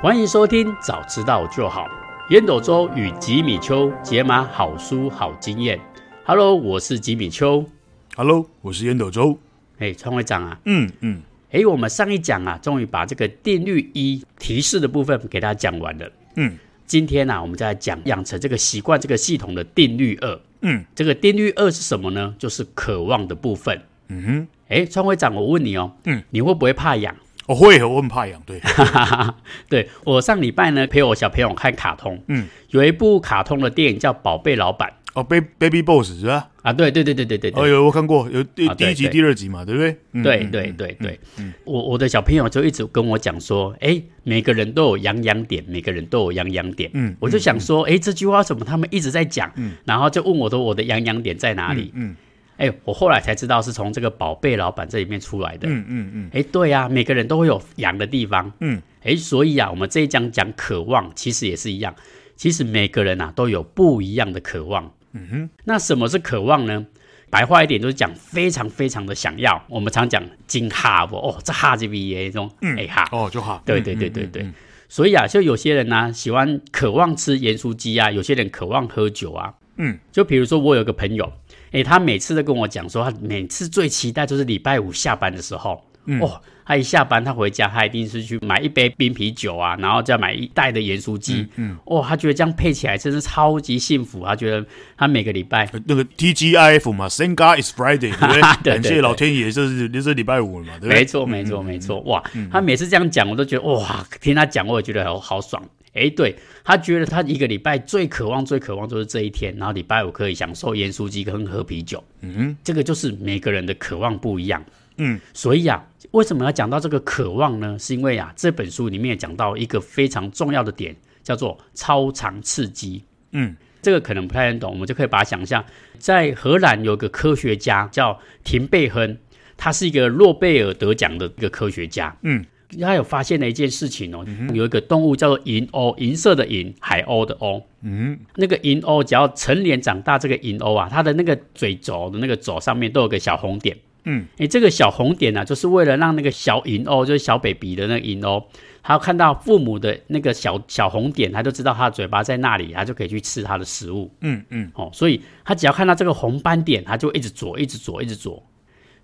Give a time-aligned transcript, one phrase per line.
[0.00, 1.88] 欢迎收听，早知道就好。
[2.30, 5.80] 烟斗周与吉米秋解码好书好经验。
[6.24, 7.64] Hello，我是吉米秋。
[8.14, 9.36] Hello，我是烟斗周。
[9.78, 11.20] 哎，创会长啊，嗯嗯，
[11.50, 16.08] 哎，我们上一讲啊，终于把这个定律一提示的部分给大家讲完了。
[16.36, 16.56] 嗯，
[16.86, 20.40] 今天呢、啊，我们再来讲养成这个习惯这个系统的定律二。
[20.60, 22.32] 嗯，这个定律二是什么呢？
[22.38, 23.82] 就是渴望的部分。
[24.06, 27.16] 嗯哼，哎，创会长，我问你哦，嗯，你会不会怕痒？
[27.48, 28.40] 我会，我很怕痒。
[28.46, 28.60] 对，
[29.68, 34.88] 对，我上礼拜呢陪我小朋友看卡通，嗯，有一部卡通的电影叫《宝贝老板》。
[35.14, 36.48] 哦，Baby Baby Boss 是吧？
[36.62, 37.60] 啊，对对对对对对对。
[37.60, 39.96] 哦，有我看过，有第啊第一集、第二集嘛，对不对？
[40.12, 41.18] 嗯对对对对，
[41.64, 46.90] 我我的小朋友就一直跟我讲说，哎，每个人都有痒痒点，每个人都有痒痒点。
[46.92, 49.50] 嗯，我就想说，哎，这句话怎么他们一直在讲？
[49.56, 51.90] 嗯，然后就问我的我的痒痒点在哪里？
[51.94, 52.14] 嗯
[52.58, 55.68] 哎，我后来才知道是从这个宝贝老板这里面出来的。
[55.68, 58.52] 嗯嗯嗯哎，对啊，每个人都会有痒的地方。
[58.60, 61.94] 嗯，哎，所以啊，我们这一讲讲渴望，其实也是一样。
[62.34, 64.92] 其实每个人啊都有不一样的渴望。
[65.12, 66.84] 嗯哼，那什么是渴望呢？
[67.30, 69.62] 白话一点就是讲非常非常的想要。
[69.68, 73.62] 我们常讲金哈不哦，这哈这边那种，哎哈，哦就好。
[73.64, 74.44] 对对对对对。
[74.88, 79.54] 所以啊，就有些人呢、啊、喜欢渴望吃盐酥鸡啊，有些人渴望喝酒啊。
[79.76, 81.32] 嗯，就比如说我有个朋友。
[81.72, 91.78] 哎，他每次都跟我讲说，他每次最期待就是礼拜五下班的时候，嗯、哦，他一下班他回家，他一定是去买一杯冰啤酒啊，然后再买一袋的盐酥鸡，嗯，嗯。
[91.84, 94.64] 哦，他觉得这样配起来真是超级幸福，他觉得
[94.96, 98.12] 他每个礼拜那个 TGIF 嘛，Thank God it's Friday，
[98.64, 100.98] 感谢老天爷，就是这是礼拜五了嘛，对不对？
[100.98, 105.62] 没错，没错，没错，哇，他每次这样讲，我都觉得哇，听他讲，我也觉得好好爽。
[105.94, 106.36] 哎，对，
[106.68, 112.04] 他觉得他一个礼拜最渴望、最渴望就是这一天，然后礼拜五可以享受盐酥鸡跟喝啤酒。
[112.20, 114.62] 嗯哼，这个就是每个人的渴望不一样。
[114.98, 117.78] 嗯，所以啊，为什么要讲到这个渴望呢？
[117.78, 123.02] 是因为啊，这本书里面也讲到一个非常重要的点，叫做超常刺激。
[123.32, 125.64] 嗯，这个可能不太能懂，我们就可以把它想象，
[125.98, 129.16] 在荷兰有个科学家叫廷贝亨，
[129.56, 132.14] 他是一个诺贝尔得奖的一个科学家。
[132.20, 132.44] 嗯。
[132.82, 137.62] 他有发现了一件事情哦，有一个动物叫做银鸥，银色的银，海鸥的鸥。
[137.82, 143.76] 嗯，那个银鸥只要成年长大，这个银鸥啊，它的那个嘴轴的那个轴上面都有个小红点。
[144.04, 148.44] 嗯，诶，这个小红点呢、啊，就是为了让那个小银鸥，就是小 baby 的那个银鸥，
[148.82, 154.10] 它要看到父母的那个小小红点，它就知道它的嘴巴在那里，它就可以去吃它的食物。
[154.20, 158.42] 嗯嗯，哦，所以它只要看到这个红斑点，它就一直啄，一直啄，一直啄。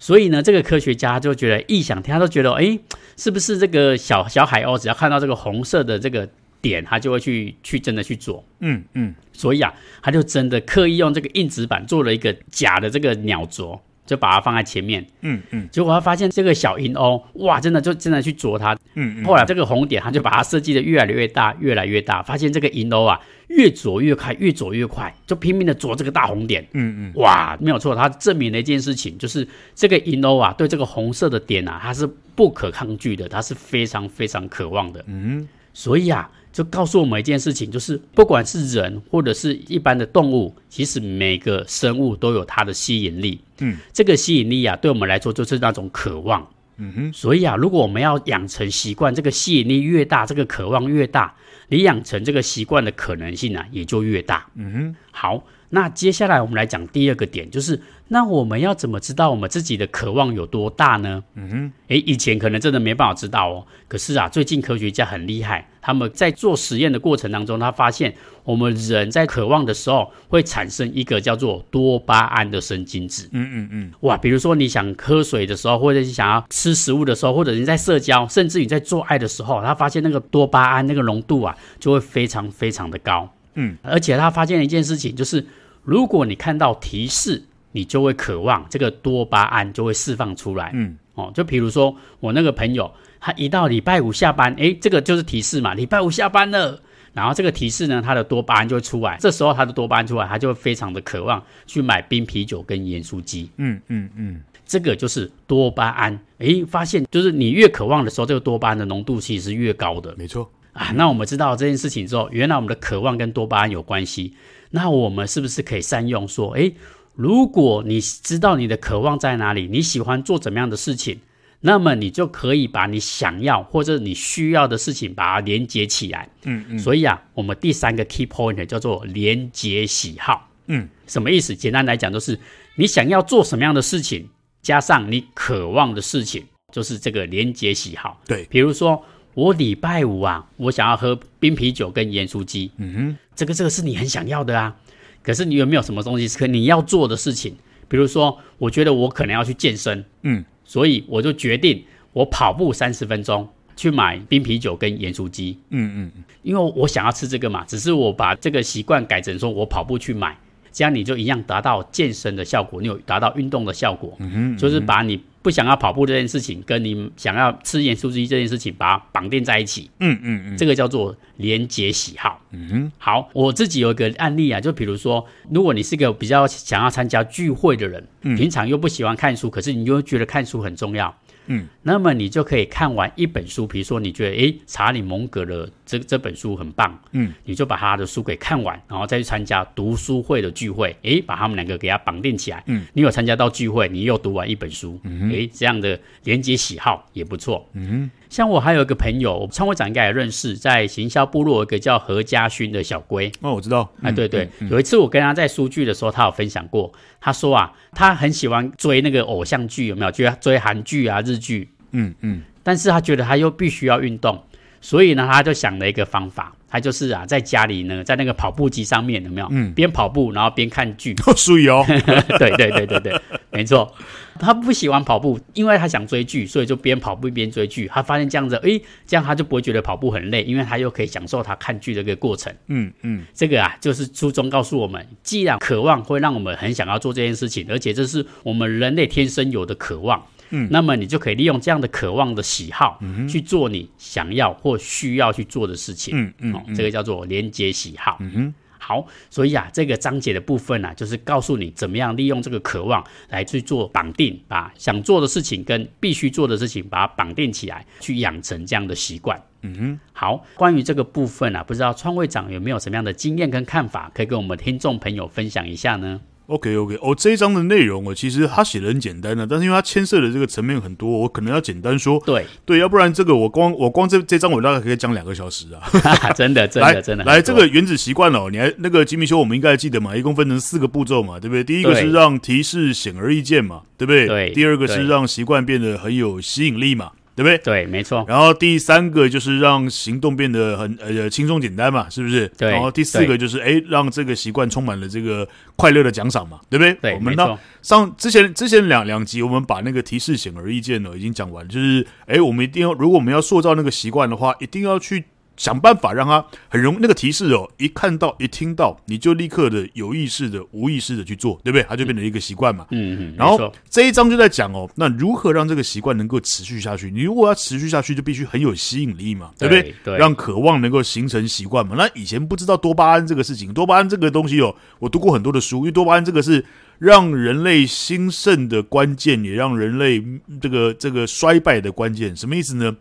[0.04, 2.78] 所以呢，这个科学家就觉得异想天，他都觉得，哎，
[3.16, 6.28] 是不是这个小小海鸥只要看到这个红色的这个
[6.60, 8.44] 点，他就会去去真的去做？
[8.60, 9.14] 嗯嗯。
[9.32, 9.72] 所以啊，
[10.02, 15.06] 他就真的刻意用这个硬纸板做了一个假的这个鸟啄，就把它放在前面。
[15.20, 15.68] 嗯嗯。
[15.70, 18.74] 结果他发现这个小银鸥，哇，真的就真的去啄它。
[18.94, 19.24] 嗯嗯。
[19.24, 23.20] 后来这个红点，他就把它设计的越来越大，越来越大，发现这个银鸥啊。
[23.48, 26.66] 越啄越快，越啄越快，就拼命的啄这个大红点。
[26.72, 35.04] 嗯嗯，哇，没有错，他证明了一件事情，就是这个银鸥啊，对这个红色的点啊，它是不可抗拒的，它是非常非常渴望的。
[35.06, 43.40] 嗯，所以啊，就告诉我们一件事情，就是不管是人或者是一般的动物，其实每个生物都有它的吸引力。
[43.58, 46.48] 嗯，这个吸引力啊，对我们来说就是那种渴望。
[46.76, 51.34] 嗯哼，所以啊，如果我们要养成习惯，这个吸引力越大，这个渴望越大，
[51.68, 54.46] 你养成这个习惯的可能性啊，也就越大。
[54.54, 61.22] 嗯哼，好，那接下来我们来讲第二个点，就是那我们要怎么知道我们自己的渴望有多大呢？
[61.34, 63.66] 嗯哼，诶，以前可能真的没办法知道哦。
[63.88, 68.14] 可是啊，最近科学家很厉害，他们在做实验的过程当中，他发现
[68.44, 73.28] 我们人在渴望的时候会产生一个叫做多巴胺的神经质。
[73.32, 83.28] 嗯嗯嗯，哇，比如说你想喝水的时候，或者是想要吃食物的时候，或者你在社交，甚至你在做爱的时候，他发现那个多巴胺那个浓度啊，就会非常非常的高。
[83.56, 85.44] 嗯，而且他发现了一件事情，就是
[85.84, 90.70] 如果你看到提示，你就会渴望，这个多巴胺就会释放出来。
[90.74, 96.80] 嗯，哦，就比如说我那个朋友，他一到礼拜五下班，诶，这个就是提示嘛，礼拜五下班了。
[97.12, 99.16] 然后这个提示呢，他的多巴胺就会出来。
[99.20, 103.48] 这时候他的多巴胺出来，他就会非常的渴望去买冰啤酒跟盐酥鸡。
[103.56, 106.18] 嗯嗯嗯，这个就是多巴胺。
[106.38, 110.12] 诶，发现就是你越渴望的时候，这个多巴胺的浓度其实是越高的。
[110.18, 110.90] 没错啊。
[110.96, 114.34] 那我们知道这件事情之后，原来我们的渴望跟多巴胺有关系。
[114.74, 116.74] 那我们是不是可以善用说，诶，
[117.14, 121.20] 如果你知道你的渴望在哪里，你喜欢做怎么样的事情？
[121.60, 126.28] 那么你就可以把你想要或者你需要的事情把它连接起来。
[126.42, 126.78] 嗯嗯。
[126.78, 130.50] 所以啊，我们第三个 key point 叫做连接喜好。
[130.66, 131.54] 嗯，什么意思？
[131.54, 132.36] 简单来讲，就是
[132.74, 134.28] 你想要做什么样的事情，
[134.60, 138.20] 加上你渴望的事情，就是这个连接喜好。
[138.26, 139.00] 对，比如说
[139.34, 142.70] 我礼拜五啊，我想要喝冰啤酒跟盐酥鸡。
[142.76, 144.76] 嗯哼，这个这个是你很想要的啊。
[145.22, 147.54] 可是你有没有什么东西是可你要做的事情？
[147.88, 155.58] 比如说，我觉得我可能要去健身，嗯，所以我就决定我跑步三十分钟，去买冰啤酒跟盐酥鸡。
[155.70, 160.36] 嗯嗯，因为我想要吃这个嘛，只是我把这个习惯改成说我跑步去买。
[160.72, 172.40] 这样你就一样达到健身的效果，你有达到运动的效果，嗯哼，就是把你不想要跑步这件事情，跟你想要吃盐酥鸡这件事情，把它绑定在一起，嗯嗯嗯，这个叫做连结喜好。
[172.50, 181.14] 嗯哼，好，我自己有一个案例啊，就比如说，如果你是一个比较想要参加聚会的人，嗯，平常又不喜欢看书，可是你又觉得看书很重要。
[181.46, 210.10] 嗯，那么你就可以看完一本书，比如说你觉得诶，查理蒙格的这这本书很棒，嗯，你就把他的书给看完，然后再去参加读书会的聚会，诶，把他们两个给他绑定起来，嗯，你有参加到聚会，你又读完一本书，嗯，诶，这样的连接喜好也不错，嗯，像我还有一个朋友，创会长应该也认识，在行销部落有一个叫何家勋的小龟，哦，我知道，哎，对对，有一次我跟他在书聚的时候，他有分享过，他说啊，他很喜欢追那个偶像剧，有没有？
[210.10, 211.68] 就追韩剧啊、日剧。
[211.96, 214.42] 嗯嗯，但是他觉得他又必须要运动，
[214.84, 219.48] 所以呢，他就想了一个方法，他就是啊，在家里呢，在那个跑步机上面有没有？
[219.50, 221.82] 嗯，边跑步然后边看剧，所 以哦，
[222.38, 223.18] 对对对对对，
[223.50, 223.90] 没错。
[224.38, 227.88] 他不喜欢跑步，因为他想追剧，所以就边跑步边追剧。
[227.90, 232.52] 他发现这样子，诶，这样他就不会觉得跑步很累，因为他又可以享受他看剧的一个过程。
[232.66, 240.22] 嗯嗯，这个啊，就是书中告诉我们，既然渴望会让我们很想要做这件事情，而且这是我们人类天生有的渴望。
[240.54, 246.16] 嗯，那么你就可以利用这样的渴望的喜好，嗯，去做你想要或需要去做的事情。
[246.16, 248.18] 嗯嗯，嗯，这个叫做连接喜好。
[248.20, 259.42] 嗯哼，好，所以啊，这个章节的部分呢，啊，就是告诉你怎么样利用这个渴望来去做绑定，把想做的事情跟必须做的事情把它绑定起来，去养成这样的习惯。
[259.62, 272.22] 嗯哼，好，关于这个部分啊，不知道创会长有没有什么样的经验跟看法，可以跟我们听众朋友分享一下呢？OK OK，哦，这一章的内容哦，其实他写的很简单的，但是因为他牵涉的这个层面很多，我可能要简单说。
[272.26, 275.80] 对对，要不然这个我光我光这这章我大概可以讲两个小时啊！
[276.36, 277.24] 真的真的 真的。
[277.24, 280.16] 来，这个原子习惯哦，你还那个吉米修，我们应该还记得嘛？
[280.16, 281.64] 一共分成四个步骤嘛，对不对？
[281.64, 284.26] 第一个是让提示显而易见嘛，对不对？
[284.26, 284.50] 对。
[284.52, 287.12] 第二个是让习惯变得很有吸引力嘛。
[287.36, 287.58] 对不对？
[287.58, 288.24] 对，没错。
[288.28, 292.46] 然后第三个就是让行动变得很呃轻松简单嘛，是不是？
[292.56, 292.70] 对。
[292.70, 296.94] 然后第四个就是哎，让这个习惯充满了这个快乐的奖赏嘛，对不对？
[297.02, 305.24] 对，我们那上之前之前两两集，我们把那个提示显而易见了已经讲完，就是哎，我们一定要，如果我们要塑造那个习惯的话，一定要去。
[305.56, 311.86] 想办法让他很容那个提示哦，一看到一听到，你就立刻的有意识的、无意识的去做，对不对？
[311.88, 312.86] 它就变成一个习惯嘛。
[312.90, 313.34] 嗯嗯。
[313.36, 317.10] 然后这一章就在讲哦，那如何让这个习惯能够持续下去？
[317.10, 319.82] 你如果要持续下去，就必须很有吸引力嘛，对不对？
[319.82, 319.94] 对。
[320.04, 321.94] 对，让渴望能够形成习惯嘛。
[321.96, 326.64] 那以前不知道多巴胺这个事情，多巴胺这个东西哦，我读过很多的书，因为多巴胺这个是
[326.98, 330.22] 让人类兴盛的关键，也让人类
[330.60, 332.34] 这个这个衰败的关键。
[332.34, 332.94] 什么意思呢？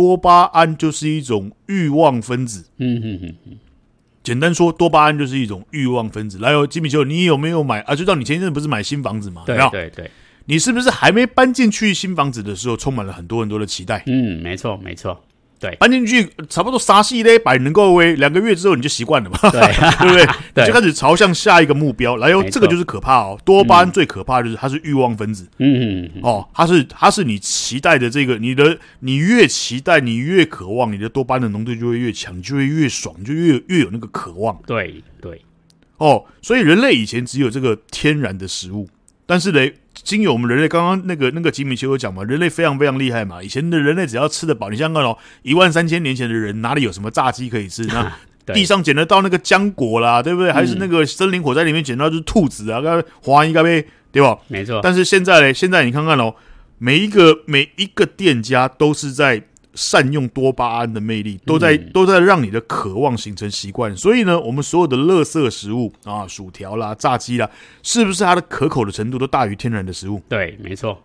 [0.00, 2.64] 多巴胺就是一种欲望分子。
[2.78, 3.58] 嗯哼哼哼。
[4.22, 6.38] 简单说，多巴胺就是一种欲望分子。
[6.38, 7.90] 来哦，吉米邱，你有没有买啊？
[7.90, 9.42] 就知道你前一阵不是买新房子吗？
[9.44, 10.10] 对对对，对。
[10.46, 14.02] 你是不是还没搬进去新房子的时候，充满了很多很多的期待？
[14.06, 15.22] 嗯，没错没错。
[15.60, 19.60] 对，搬进去差不多啥戏嘞，百能够喂两个月之后你就习惯了嘛，对，
[20.00, 20.26] 对不对？
[20.54, 22.42] 对，你就开始朝向下一个目标来哟。
[22.44, 25.46] 这个就是可怕哦，多巴胺最可怕的就是它是欲望分子。
[25.58, 34.58] 嗯嗯哦，它是它是你期待的这个，你的你越期待，你越渴望，你的多巴胺的浓度就会越强，就会越爽，就越越有那个渴望。
[34.66, 35.42] 对对，
[35.98, 38.88] 哦，所以人类以前只有这个天然的食物，
[39.26, 39.74] 但是嘞。
[40.02, 43.42] 经由我们人类刚刚那个那个吉米修有讲嘛，人类非常非常厉害嘛。
[43.42, 47.84] 以前的人类只要吃得饱，你想想看哦，一万三千年前的人哪里有什么炸鸡可以吃？
[47.84, 48.12] 那
[48.54, 50.50] 地上捡得到那个浆果啦，对不对？
[50.50, 54.36] 还是那个森林火灾里面捡到就是兔子啊，该花应该被，对吧？
[54.48, 54.80] 没错。
[54.82, 56.34] 但是现在嘞，现在你看看哦，
[56.78, 59.44] 每一个每一个店家都是在。
[59.74, 63.96] 善用多巴胺的魅力，都在都在让你的渴望形成习惯。
[63.96, 67.48] 所以呢，我们所有的垃圾食物啊，薯条啦、炸鸡啦，
[67.82, 70.20] 是不是它的可口的程度都大于天然的食物？
[70.28, 71.02] 对，没错。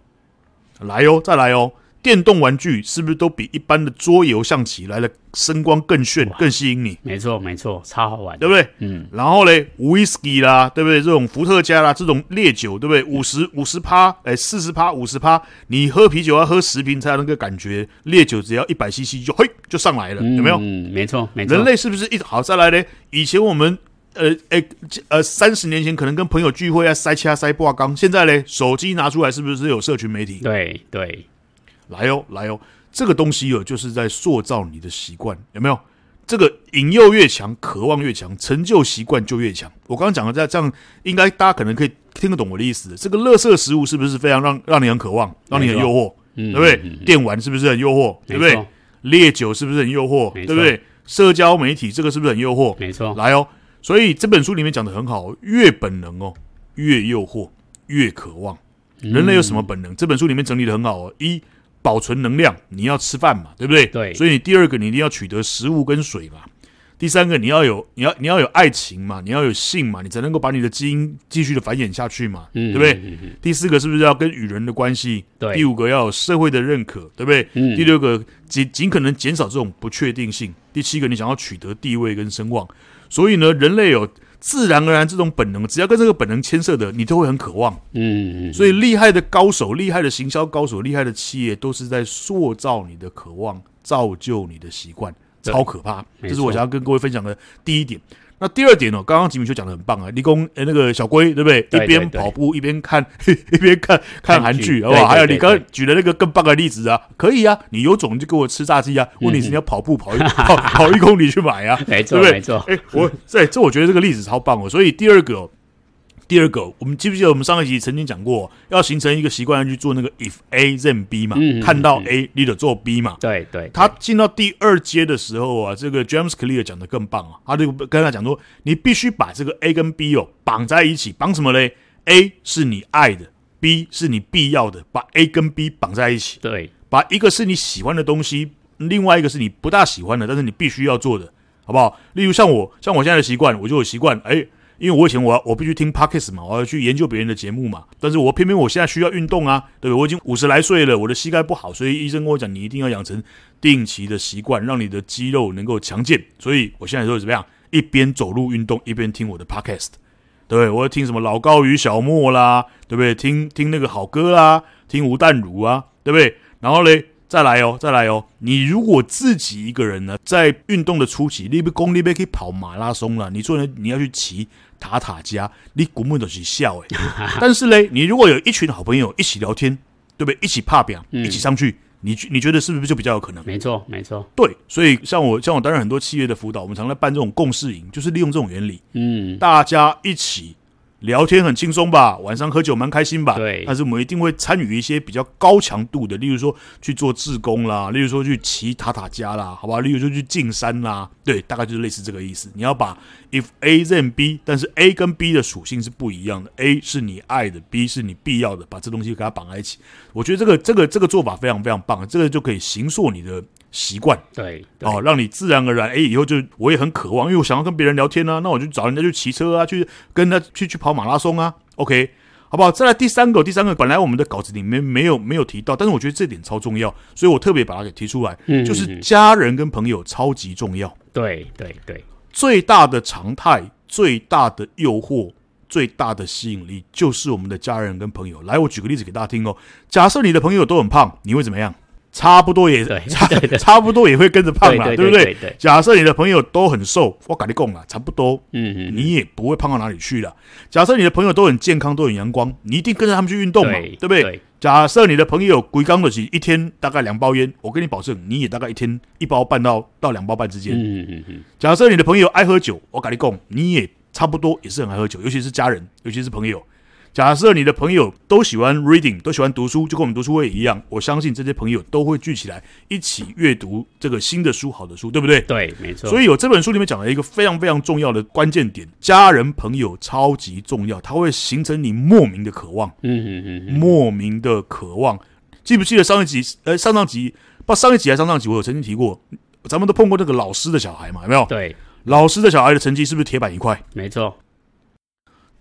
[0.79, 1.71] 来哟，再来哟。
[2.05, 6.95] 电动玩具是不是都比一般的桌游象棋来的声光更炫、更吸引你？
[7.01, 8.67] 没错，没错，超好玩，对不对？
[8.77, 9.07] 嗯。
[9.11, 11.01] 然后嘞，whisky 啦，对不对？
[11.01, 13.03] 这种伏特加啦，这种烈酒，对不对？
[13.05, 20.57] 五十五十趴，哎，四十趴，五十趴，你喝啤酒要喝十瓶才有那个感觉，烈酒只要一百 CC 就嘿就上来了，有没有？
[20.61, 21.57] 嗯，没错，没错。
[21.57, 22.85] 人类是不是一好再来嘞？
[23.09, 23.75] 以前我们
[24.13, 24.63] 呃哎
[25.07, 30.37] 呃三十年前可能跟朋友聚会啊塞掐塞挂缸，现在嘞手机拿出来是不是有社群媒体？
[30.43, 31.25] 对对。
[31.87, 32.59] 来哦，来哦！
[32.91, 35.77] 这个东西哦，就是在塑造你的习惯，有没有？
[36.27, 39.71] 这个引诱越强，渴望越强，成就习惯就越强。
[39.85, 40.71] 我刚刚讲的在这样，
[41.03, 42.95] 应该大家可能可以听得懂我的意思。
[42.95, 46.77] 这个垃圾食物是不是非常让让你很渴望，让你很诱惑，对不对？
[47.05, 48.65] 电玩是不是很诱惑，对不对？
[49.01, 50.81] 烈酒是不是很诱惑，对不对？
[51.05, 52.75] 社交媒体这个是不是很诱惑？
[52.79, 53.47] 没错，来哦。
[53.83, 56.33] 所以这本书里面讲的很好，越本能哦，
[56.73, 57.51] 越诱惑，
[57.85, 58.57] 越渴望。
[59.01, 59.95] 人类有什么本能？
[59.95, 61.13] 这本书里面整理的很好哦。
[61.19, 61.39] 一
[61.85, 63.85] 保存能量，你要吃饭嘛，对不对？
[63.85, 64.11] 对。
[64.15, 66.39] 所以你第二个，你一定要取得食物跟水嘛。
[66.97, 72.93] 第三个，你要有，你要你要有爱情嘛，你要有性嘛，你才能够把你的基因继续的繁衍下去嘛，嗯、对不对？
[72.93, 75.25] 嗯嗯、第四个是不是要跟与人的关系？
[75.37, 75.53] 对。
[75.53, 77.47] 第五个要有社会的认可，对不对？
[77.53, 80.51] 嗯、第六个尽尽可能减少这种不确定性。
[80.73, 82.67] 第七个，你想要取得地位跟声望。
[83.09, 87.73] 所以呢，人类有自然而然这种本能，只要跟这个本能牵涉的，你都会很渴望。
[87.93, 96.05] 嗯，嗯，所以厉害的高手、厉害的行销高手、厉害的企业，都是在塑造你的渴望，造就你的习惯，超可怕。
[96.21, 97.99] 这是我想要跟各位分享的第一点。
[98.39, 99.01] 那第二点呢？
[99.05, 100.09] 刚刚吉米就讲的很棒啊！
[100.11, 101.65] 立功，诶，那个小龟对不对？
[101.71, 103.05] 一边跑步一边看，
[103.51, 105.07] 一边看看韩剧，好不好？
[105.07, 107.57] 还有你刚刚举的那个更棒的例子啊，可以啊！
[107.69, 109.07] 你有种就给我吃炸鸡啊！
[109.21, 112.19] 问题是你要跑步跑一 跑跑一公里去买啊，没错？
[112.21, 112.57] 没错。
[112.67, 114.69] 哎，我这这我觉得这个例子超棒哦！
[114.69, 115.49] 所以第二个。
[116.27, 121.37] 第二个，我们记不记得我们上一集曾经讲过，要形成一个习惯，要去做那个 if A then B 嘛？
[121.39, 123.15] 嗯、看到 A，你得做 B 嘛？
[123.19, 123.69] 对对。
[123.71, 136.39] 他进到第二阶的时候啊，这个 James Clear 讲的更棒啊，他就跟他讲说，你必须把这个 A 跟 B 哦绑在一起，绑什么嘞？A 是你爱的，B 是你必要的，把 A 跟 B 绑在一起。
[136.41, 141.31] 对，把一个是你喜欢的东西，另外一个是你不大喜欢的，但是你必须要做的，
[141.65, 141.99] 好不好？
[142.13, 144.43] 例如像我，像我现在的习惯，我就有习惯，哎。
[144.77, 147.85] 因为我以前我要我必须听 Podcast 嘛，我要去研究别人的节目嘛。
[147.99, 150.01] 但是我偏偏我现在需要运动啊，对不对？
[150.01, 153.23] 我已经五十来岁了，我的膝盖不好，所以医生跟我讲，你一定要养成
[153.61, 156.23] 定期的习惯，让你的肌肉能够强健。
[156.39, 157.45] 所以我现在说怎么样？
[157.71, 159.89] 一边走路运动，一边听我的 Podcast，
[160.47, 160.69] 对不对？
[160.69, 163.15] 我要听什么老高与小莫啦，对不对？
[163.15, 166.37] 听听那个好歌啦，听吴淡如啊，对不对？
[166.59, 167.05] 然后嘞。
[167.27, 168.23] 再来哦，再来哦！
[168.37, 173.31] 你如果自己一个人呢，在运动的初期，你不公，你不可以跑马拉松了。
[173.31, 173.73] 你做人？
[173.77, 174.47] 你要去骑
[174.79, 176.87] 塔塔家，你根本就是笑诶。
[177.39, 179.77] 但是嘞，你如果有一群好朋友一起聊天，
[180.17, 180.37] 对不对？
[180.41, 183.45] 一起趴表，一起上去，嗯、你你觉得是不是就比较有可能？
[183.45, 184.27] 没错，没错。
[184.35, 190.55] 对，所以像我像我担任很多企业的辅导，我们常常办这种共事营，就是利用这种原理，嗯，大家一起。
[191.05, 193.35] 聊天很轻松吧，晚上喝酒蛮开心吧？
[193.35, 193.63] 对。
[193.65, 199.79] 但是我们一定会参与一些比较高强度的，例如说去做志工啦，例如说去骑塔塔加啦，好吧？
[199.79, 202.49] 例如说去进山啦，对，大概就是类似这个意思。
[202.53, 202.97] 你要把
[203.31, 209.77] if A then B，但是 A 跟 B 的属性是不一样的，A 是你爱的，B 是你必要的，把这东西给它绑在一起。
[210.11, 213.43] 我觉得这个这个这个做法非常非常棒，这个就可以形塑你的。
[213.75, 214.17] 习惯。
[214.33, 214.89] 对，对。
[214.89, 222.11] 哦，让你自然而然哎，以后就我也很渴望，因为我想要跟别人聊天啊，那我就找人家去骑车啊，去跟他去去跑马拉松啊，OK，
[222.47, 222.71] 好不好？
[222.71, 235.33] 再来第三个，第三个本来我们的稿子里面没有没有提到，但是我觉得这点超重要，所以我特别把它给提出来，嗯，就是家人跟朋友超级重要，对对对，最大的常态、最大的诱惑、
[235.67, 238.41] 最大的吸引力就是我们的家人跟朋友。
[238.43, 239.55] 来，我举个例子给大家听哦，
[239.89, 241.73] 假设你的朋友都很胖，你会怎么样？
[242.15, 243.27] 差不多也差
[243.59, 245.35] 差不多也会跟着胖嘛，对不对？
[245.59, 250.33] 假设你的朋友都很瘦，我跟你讲啊，差不多，嗯嗯，你也不会胖到哪里去了。
[250.69, 254.39] 假设你的朋友都很健康，都很阳光，你一定跟着他们去运动嘛，对不对？
[254.61, 260.73] 假设你的朋友龟刚的是一天大概两包烟，我跟你保证，你也大概一天一包半到到两包半之间。
[260.73, 261.43] 嗯嗯嗯。
[261.59, 266.63] 假设你的朋友爱喝酒，我跟你讲，你也差不多也是很爱喝酒，尤其是家人，尤其是朋友。
[267.15, 275.39] 假设你的朋友都喜欢 reading，都喜欢读书，就跟我们读书会一样，我相信这些朋友都会聚起来一起阅读这个新的书、好的书，对不对？
[275.43, 276.09] 对，没错。
[276.09, 282.91] 所以有这本书里面讲了一个非常非常重要的关键点：家人朋友超级重要，它会形成你莫名的渴望。
[283.03, 285.17] 嗯嗯嗯，莫名的渴望。
[285.63, 286.41] 记不记得上一集？
[286.65, 287.33] 呃，上上集，
[287.65, 289.21] 不上一集还是上上集，我有曾经提过，
[289.69, 291.21] 咱们都碰过那个老师的小孩嘛？
[291.23, 291.45] 有没有？
[291.45, 293.81] 对，老师的小孩的成绩是不是铁板一块？
[293.93, 294.37] 没错。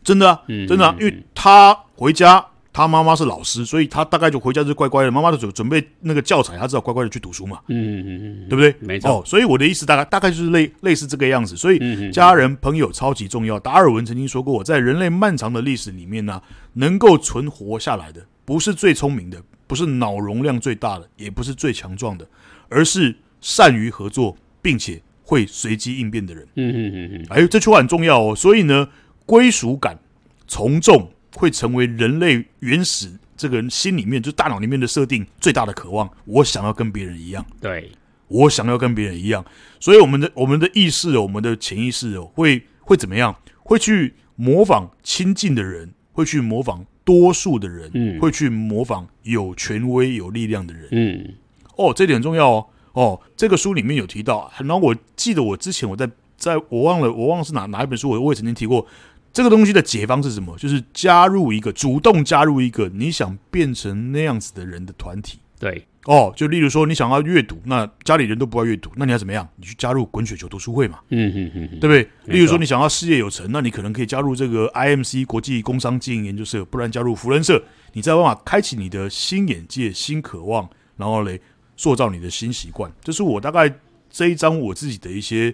[0.04, 8.06] 真的啊，真的啊，因为他回家，他妈妈是老师，所以他大概就回家就乖乖的，妈妈就准准备那个教材，他只好乖乖的去读书嘛，嗯嗯
[8.44, 8.74] 嗯，对不对？
[8.80, 9.10] 没错。
[9.10, 13.58] 哦，所以我的意思大概大概就是类类似这个样子，所以家人朋友超级重要。
[13.58, 16.42] 达尔文曾经说过，在人类漫长的历史里面呢，
[16.74, 22.28] 能够存活下来的，不是最聪明的，不是脑容量最大的，也不是最强壮的，
[22.68, 26.46] 而是善于合作并且会随机应变的人。
[26.56, 28.88] 嗯嗯嗯嗯，哎，这句话很重要哦，所以呢。
[29.26, 29.98] 归属感、
[30.46, 37.44] 从众会成为人类原始这这个人心里面，就大脑里面的设定最大的渴望，我想要跟别人一样。
[37.60, 37.92] 对，
[38.26, 39.44] 我想要跟别人一样。
[39.78, 43.36] 所以我们的我们的意识，我们的潜意识哦，会会怎么样？
[43.62, 51.34] 会去模仿亲近的人，会去模仿多数的人，嗯，会去模仿有权威、有力量的人，嗯。
[51.76, 52.66] 哦，这点很重要哦。
[52.94, 58.86] 哦，这个书里面有提到，然后我记得我之前我在在我忘了我忘了是哪哪一本书，我我也曾经提过
[59.34, 65.40] 这个东西的解方是什么，就是加入一个主动加入一个你想变成那样子的人的团体。
[65.58, 69.46] 对，哦，就例如说你想要阅读，那家里人都不爱阅读，那你要怎么样？
[69.56, 72.08] 你去加入滚雪球读书会嘛，嗯嗯嗯，对不对？
[72.32, 77.62] 例如说你想要事业有成，那你可能可以加入这个 IMC 国际工商经营研究社，不然加入福人社，
[77.94, 81.40] 你再办法开启你的新眼界、新渴望，然后嘞。
[81.76, 83.68] 塑造你的新习惯，这是我大概
[84.08, 85.52] 这一章我自己的一些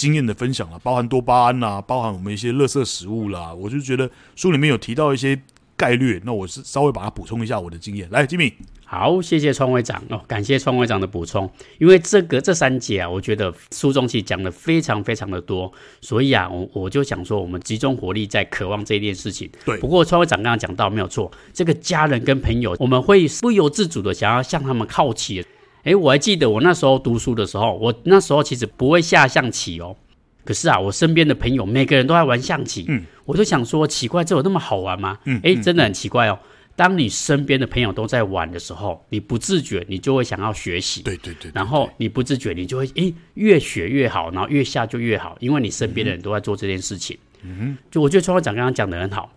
[0.00, 5.38] 经验的分享了，包含多巴胺啊，包含我们一些垃圾食物啦，我就觉得书里面有提到一些
[5.76, 8.08] 概略，那我是稍微把它补充一下我的经验。
[8.10, 8.50] 来，吉米，
[8.86, 19.50] 好，谢谢创会长哦，感谢创会长的补充，因为这个这三节啊，我觉得书中其实讲的非常非常的多，所以啊，我我就想说，我们集中火力在渴望这一件事情。
[19.66, 25.44] 对，不过创会长刚刚讲到没有错，这个家人跟朋友，我们会不由自主的想要向他们靠齐。
[25.84, 29.96] 诶，我还记得我那时候读书的时候，我那时候其实不会下象棋哦。
[30.44, 35.18] 可是啊，我身边的朋友每个人都在玩象棋，嗯，我就想说，奇怪，这有那么好玩吗？
[35.24, 36.38] 嗯，诶，真的很奇怪哦。
[36.76, 47.18] 当你身边的朋友都在玩的时候，你不自觉，你就会想要学习，对对对，然后你不自觉，你就会诶，越学越好，然后越下就越好，因为你身边的人都在做这件事情。
[47.42, 49.30] 嗯哼，就我觉得创会长刚刚讲的很好。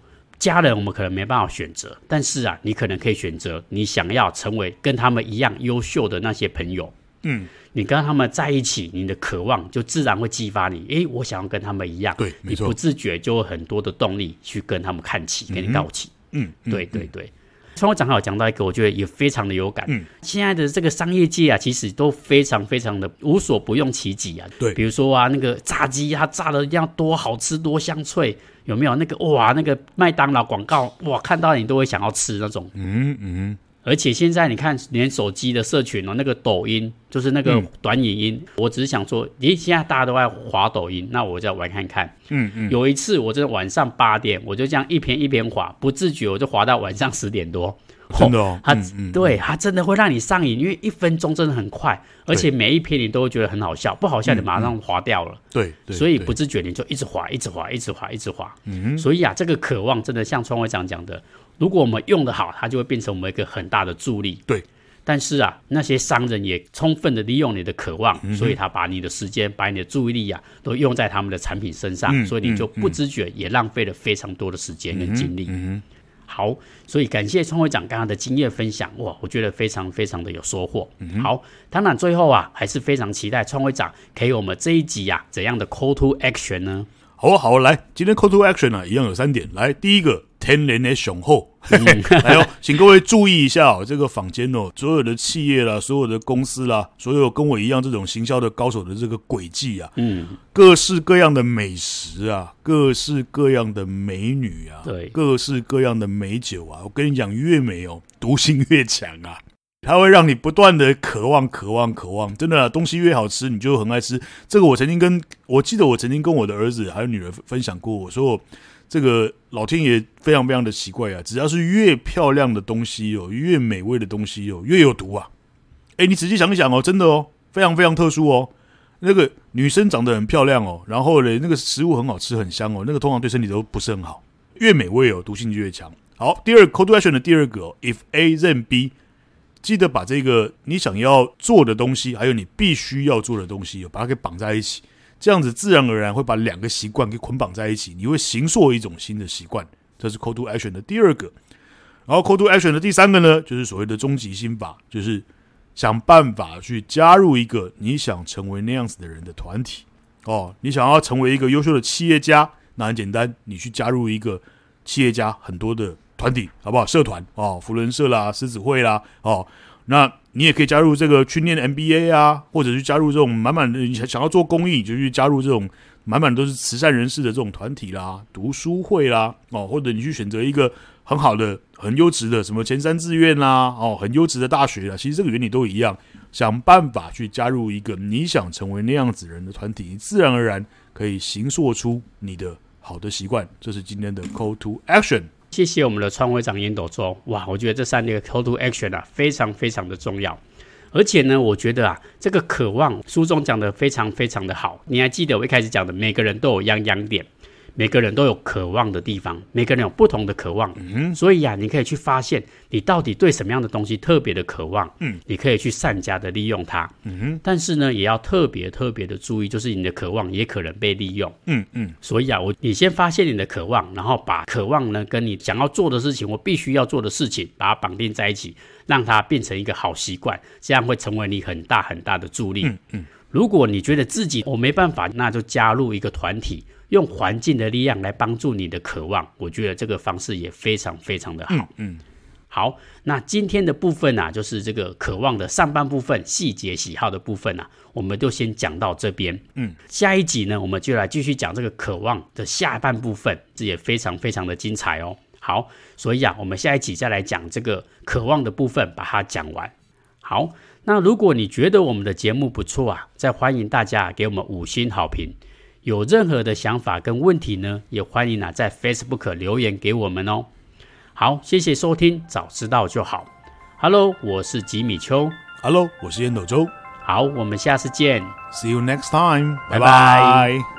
[0.43, 6.93] 家人我们可能没办法选择，但是啊，你可能可以选择你想要成为跟他们一样优秀的那些朋友。
[7.21, 10.85] 嗯，你跟他们在一起，你的渴望就自然会激发你。
[10.89, 12.13] 诶，我想要跟他们一样。
[12.17, 12.65] 对，没错。
[12.65, 16.09] 你不自觉就有很多的动力去跟他们看齐，跟你道齐。
[16.31, 17.31] 嗯，对对对。
[17.75, 19.86] 创会长好讲到一个，我觉得也非常的有感。
[19.88, 24.47] 嗯，现在的这个商业界啊，其实都非常非常的无所不用其极啊。
[24.60, 28.38] 对，比如说啊，那个炸鸡，它炸的要多好吃，多香脆。
[28.65, 29.52] 有没有那个哇？
[29.52, 32.69] 那个麦当劳广告哇，看到你都会想要吃那种。
[32.74, 33.58] 嗯嗯。
[33.84, 42.15] 而且现在你看，连手机的社群哦，那个抖音就是那个短影音，嗯、我只是想说，咦，现在大家都在滑抖音，那我再玩看看。
[42.30, 42.69] 嗯嗯。
[42.72, 47.78] 有一次，我真的晚上八点，我就这样一篇一篇滑，不自觉我就滑到晚上十点多。
[48.19, 48.76] 真的哦，它
[49.12, 55.36] 对它真的会让你上瘾，因为一分钟真的很快，而且每一篇你都会觉得很好笑，不好笑你马上滑掉了。
[55.52, 58.54] 对，所以不自觉你就一直滑，一直滑，一直滑，一直滑。
[58.65, 61.24] 嗯，所以啊，这个渴望真的像创会长讲的，
[61.58, 64.39] 如果我们用得好，它就会变成我们一个很大的助力。
[64.46, 64.63] 对，
[65.04, 75.46] 但是啊，那些商人也充分的利用你的渴望，所以他把你的时间、把你的注意力啊，都用在他们的产品身上，所以你就不知觉也浪费了非常多的时间跟精力。
[75.50, 75.82] 嗯。
[76.26, 80.89] 好，所以感谢创会长刚刚的经验分享，哇，我觉得非常非常的有收获。
[80.98, 86.88] 嗯、好，当然最后啊，还是非常期待创会长给我们这一集啊怎样的 call to action 呢？
[87.16, 89.48] 好啊，好啊，来，今天 call to action 呢、啊，一样有三点。
[89.54, 90.24] 来，第一个。
[90.43, 91.49] 天然的雄厚，
[92.21, 109.39] 还有，请各位注意一下哦，这个坊间哦，所有的企业啦，所有的公司啦，所有跟我一样这种行销的高手的这个诡计啊，嗯，各式各样的美食啊，各式各样的美女啊，对，各式各样的美酒啊，我跟你讲，越美哦，毒性越强啊，
[109.82, 114.19] 它会让你不断的渴望、渴望、渴望，真的啊，东西越好吃，你就很爱吃。
[114.49, 118.41] 这个我曾经跟我记得我曾经跟我的儿子还有女儿分享过，我说我。
[118.88, 121.22] 这个老天爷非常非常的奇怪啊！
[121.24, 125.30] 只要是越漂亮的东西哦，越美味的东西哦，越有毒啊！
[125.98, 128.50] 哎，你仔细想一想哦，真的哦，非常非常特殊哦。
[129.00, 134.24] 那个女生长得很漂亮哦，然后呢，那个食物很好吃很香哦，那个通常对身体都不是很好。
[134.56, 135.91] 越美味哦，毒性就越强。
[136.15, 138.91] 好，第二 call to action 的第二个哦，if A then B，
[139.62, 144.84] 记得把这个你想要做的东西，还有你必须要做的东西，把它给绑在一起。
[145.23, 149.65] 这样子自然而然会把两个习惯给捆绑在一起，你会形塑一种新的习惯。
[149.97, 151.31] 这是 Call to Action 的第二个，
[152.05, 155.23] 然后 Call to Action 的第三个呢，就是所谓的终极心法，就是
[155.75, 159.86] 想办法去加入一个你想成为那样子的人的团体。
[160.25, 164.41] 哦，你想要成为一个优秀的企业家，那很简单，你去加入一个
[164.83, 166.86] 企业家很多的团体，好不好？
[166.86, 169.47] 社团哦，扶轮社啦，狮子会啦，哦，
[169.86, 170.12] 那。
[170.34, 175.69] 你也可以加入这个去念 MBA 啊，或者去加入这种满满的你想要做公益，就去加入这种
[176.04, 180.72] 满满都是慈善人士的这种团体啦、读书会啦，哦，或者你去选择一个
[181.04, 185.98] 很好的、很优质的什么前三志愿啦，哦，很优质的大学啦，其实这个原理都一样，
[186.32, 193.48] 想办法去加入一个你想成为那样子人的团体，你自然而然可以形塑出你的好的习惯。
[193.62, 195.24] 这是今天的 Call to Action。
[195.54, 197.16] 谢谢我们的创会长烟斗周。
[197.26, 200.36] 哇，我觉得这三个 call to action 啊，非常非常的重要。
[200.89, 204.84] 而且呢，我觉得啊，这个渴望书中讲的非常非常的好。
[204.88, 207.24] 你还记得我一开始讲的，每个人都有样痒点。
[207.75, 228.55] 每个人都有渴望的地方，每个人有不同的渴望，嗯，所以呀、啊，你可以去发现你到底对什么样的东西特别的渴望，嗯，你可以去善加的利用它，嗯哼，但是呢，也要特别特别的注意，就是你的渴望也可能被利用，嗯嗯，所以啊，我你先发现你的渴望，然后把渴望呢跟你想要做的事情，我必须要做的事情，把它绑定在一起，
[228.86, 236.63] 让它变成一个好习惯，这样会成为你很大很大的助力，嗯嗯，如果你觉得自己我没办法，那就加入一个团体。
[236.93, 241.67] 用环境的力量来帮助你的渴望，我觉得这个方式也非常非常的好。
[241.77, 241.99] 嗯，嗯，
[242.47, 249.41] 好，那今天的部分啊，就是这个渴望的上半部分，细节喜好的部分啊，我们就先讲到这边。
[249.56, 255.17] 嗯，下一集呢，我们就来继续讲这个渴望的下半部分，这也非常非常的精彩哦。
[255.39, 259.73] 好，所以啊，我们下一集再来讲这个渴望的部分，把它讲完。
[260.21, 260.49] 好，
[260.84, 265.34] 那如果你觉得我们的节目不错啊，再欢迎大家给我们五星好评。
[265.84, 270.46] 有任何的想法跟问题呢，也欢迎啊在 Facebook 留言给我们哦。
[271.13, 273.26] 好，谢谢收听，早知道就好。
[273.80, 275.30] Hello，我是吉米秋。
[275.62, 276.65] Hello，我是烟斗周。
[277.04, 278.24] 好，我们下次见。
[278.54, 279.58] See you next time。
[279.69, 280.72] 拜拜。